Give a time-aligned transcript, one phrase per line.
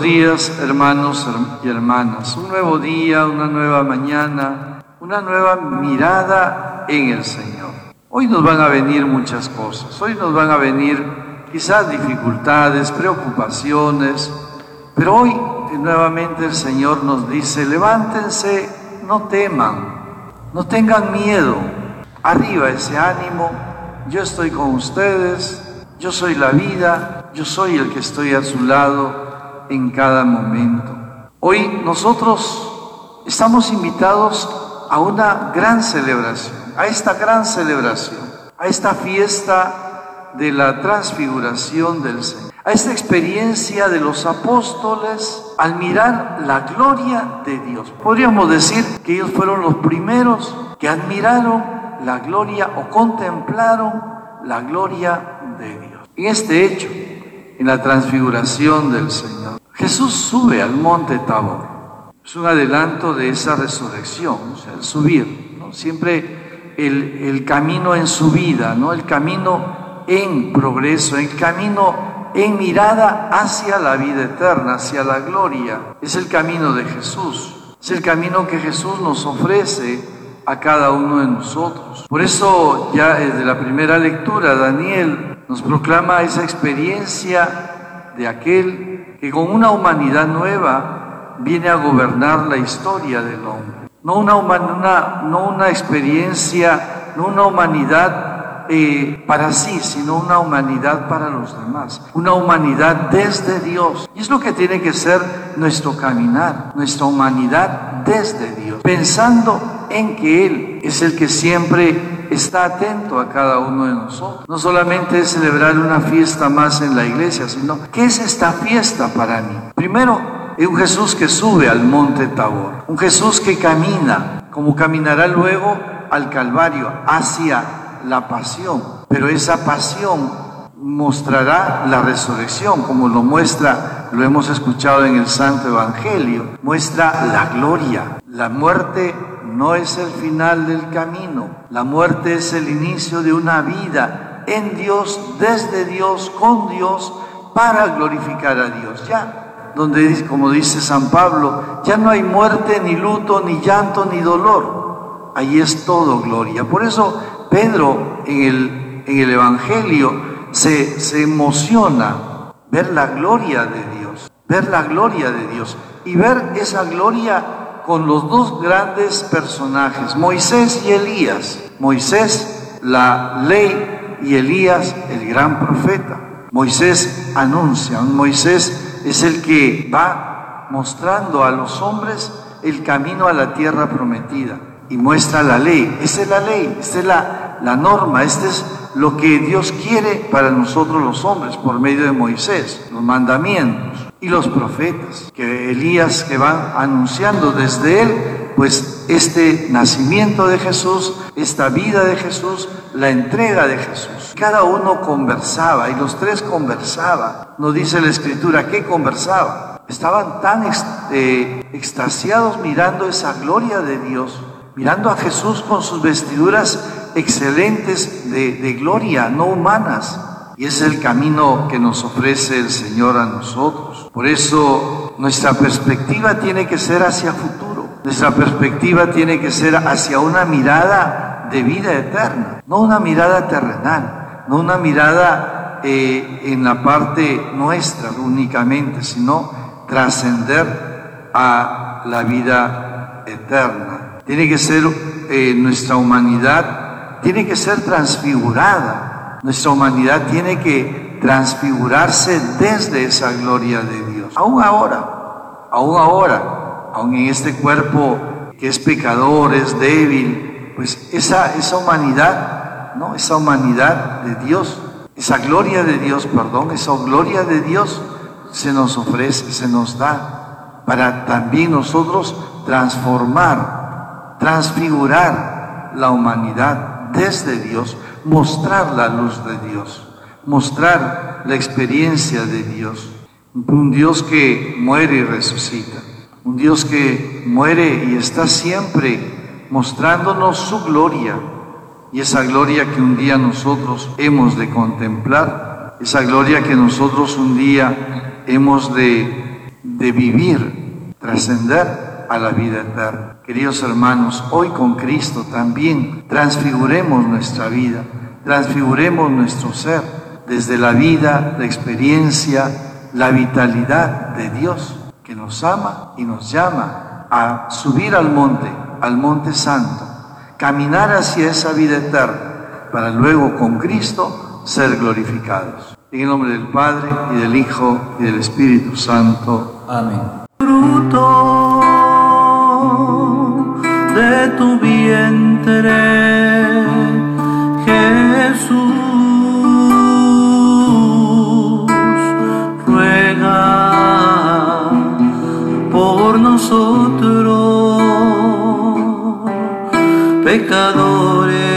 [0.00, 1.28] días, hermanos
[1.62, 2.36] y hermanas.
[2.36, 7.70] Un nuevo día, una nueva mañana, una nueva mirada en el Señor.
[8.08, 10.02] Hoy nos van a venir muchas cosas.
[10.02, 11.00] Hoy nos van a venir
[11.52, 14.32] quizás dificultades, preocupaciones.
[14.96, 15.40] Pero hoy
[15.78, 18.68] nuevamente el Señor nos dice, levántense,
[19.06, 21.56] no teman, no tengan miedo.
[22.24, 23.52] Arriba ese ánimo.
[24.08, 25.62] Yo estoy con ustedes.
[26.00, 27.30] Yo soy la vida.
[27.34, 29.29] Yo soy el que estoy a su lado
[29.70, 30.92] en cada momento.
[31.38, 34.48] Hoy nosotros estamos invitados
[34.90, 38.20] a una gran celebración, a esta gran celebración,
[38.58, 45.76] a esta fiesta de la transfiguración del Señor, a esta experiencia de los apóstoles al
[45.76, 47.92] mirar la gloria de Dios.
[48.02, 51.62] Podríamos decir que ellos fueron los primeros que admiraron
[52.04, 54.02] la gloria o contemplaron
[54.44, 56.08] la gloria de Dios.
[56.16, 56.88] En este hecho,
[57.58, 62.12] en la transfiguración del Señor, Jesús sube al monte Tabor.
[62.22, 65.56] Es un adelanto de esa resurrección, o sea, el subir.
[65.58, 65.72] ¿no?
[65.72, 68.92] Siempre el, el, camino en su vida, ¿no?
[68.92, 75.96] el camino en progreso, el camino en mirada hacia la vida eterna, hacia la gloria.
[76.02, 77.74] Es el camino de Jesús.
[77.80, 80.06] Es el camino que Jesús nos ofrece
[80.44, 82.04] a cada uno de nosotros.
[82.06, 88.89] Por eso ya desde la primera lectura Daniel nos proclama esa experiencia de aquel
[89.20, 93.90] que con una humanidad nueva viene a gobernar la historia del hombre.
[94.02, 101.28] No una, no una experiencia, no una humanidad eh, para sí, sino una humanidad para
[101.28, 102.00] los demás.
[102.14, 104.08] Una humanidad desde Dios.
[104.14, 105.20] Y es lo que tiene que ser
[105.56, 108.80] nuestro caminar, nuestra humanidad desde Dios.
[108.82, 109.60] Pensando
[109.90, 114.44] en que Él es el que siempre está atento a cada uno de nosotros.
[114.48, 119.08] No solamente es celebrar una fiesta más en la iglesia, sino ¿qué es esta fiesta
[119.08, 119.56] para mí?
[119.74, 120.20] Primero,
[120.56, 125.78] es un Jesús que sube al monte Tabor, un Jesús que camina, como caminará luego
[126.10, 128.82] al Calvario, hacia la pasión.
[129.08, 130.30] Pero esa pasión
[130.76, 137.46] mostrará la resurrección, como lo muestra, lo hemos escuchado en el Santo Evangelio, muestra la
[137.54, 138.18] gloria.
[138.28, 139.14] La muerte
[139.50, 141.48] no es el final del camino.
[141.70, 147.12] La muerte es el inicio de una vida en Dios, desde Dios, con Dios,
[147.54, 149.06] para glorificar a Dios.
[149.06, 154.20] Ya, donde, como dice San Pablo, ya no hay muerte, ni luto, ni llanto, ni
[154.20, 155.32] dolor.
[155.36, 156.64] Ahí es todo gloria.
[156.64, 160.12] Por eso Pedro en el, en el Evangelio
[160.52, 166.52] se, se emociona ver la gloria de Dios, ver la gloria de Dios y ver
[166.56, 171.58] esa gloria con los dos grandes personajes, Moisés y Elías.
[171.78, 176.48] Moisés, la ley, y Elías, el gran profeta.
[176.52, 182.32] Moisés anuncia, Moisés es el que va mostrando a los hombres
[182.62, 184.58] el camino a la tierra prometida
[184.88, 185.98] y muestra la ley.
[186.02, 188.64] Esa es la ley, esta es la, la norma, este es
[188.94, 194.28] lo que Dios quiere para nosotros los hombres por medio de Moisés, los mandamientos y
[194.28, 201.70] los profetas, que Elías que van anunciando desde él, pues este nacimiento de Jesús, esta
[201.70, 204.34] vida de Jesús, la entrega de Jesús.
[204.38, 207.48] Cada uno conversaba y los tres conversaban.
[207.58, 209.80] Nos dice la escritura, ¿qué conversaba?
[209.88, 210.70] Estaban tan
[211.12, 214.38] eh, extasiados mirando esa gloria de Dios,
[214.76, 220.20] mirando a Jesús con sus vestiduras excelentes de, de gloria, no humanas,
[220.60, 224.10] y es el camino que nos ofrece el Señor a nosotros.
[224.12, 227.88] Por eso nuestra perspectiva tiene que ser hacia futuro.
[228.04, 234.44] Nuestra perspectiva tiene que ser hacia una mirada de vida eterna, no una mirada terrenal,
[234.48, 239.50] no una mirada eh, en la parte nuestra únicamente, sino
[239.88, 244.18] trascender a la vida eterna.
[244.26, 244.84] Tiene que ser
[245.30, 253.80] eh, nuestra humanidad, tiene que ser transfigurada nuestra humanidad tiene que transfigurarse desde esa gloria
[253.80, 254.32] de Dios.
[254.36, 258.18] Aún ahora, aún ahora, aún en este cuerpo
[258.58, 263.14] que es pecador, es débil, pues esa, esa humanidad, ¿no?
[263.14, 264.80] Esa humanidad de Dios,
[265.16, 268.02] esa gloria de Dios, perdón, esa gloria de Dios
[268.52, 272.34] se nos ofrece, se nos da para también nosotros
[272.66, 280.06] transformar, transfigurar la humanidad desde Dios mostrar la luz de Dios,
[280.46, 283.10] mostrar la experiencia de Dios.
[283.54, 285.98] Un Dios que muere y resucita,
[286.44, 291.36] un Dios que muere y está siempre mostrándonos su gloria.
[292.12, 297.56] Y esa gloria que un día nosotros hemos de contemplar, esa gloria que nosotros un
[297.56, 299.50] día hemos de
[299.82, 303.38] de vivir, trascender a la vida eterna.
[303.44, 308.04] Queridos hermanos, hoy con Cristo también transfiguremos nuestra vida,
[308.44, 310.00] transfiguremos nuestro ser
[310.46, 317.26] desde la vida, la experiencia, la vitalidad de Dios que nos ama y nos llama
[317.30, 320.06] a subir al monte, al monte santo,
[320.56, 325.98] caminar hacia esa vida eterna para luego con Cristo ser glorificados.
[326.12, 329.84] En el nombre del Padre y del Hijo y del Espíritu Santo.
[329.88, 330.20] Amén.
[330.58, 331.99] Fruto
[334.14, 336.02] de tu vientre,
[337.86, 338.94] Jesús,
[342.86, 343.62] ruega
[345.92, 348.02] por nosotros,
[350.44, 351.69] pecadores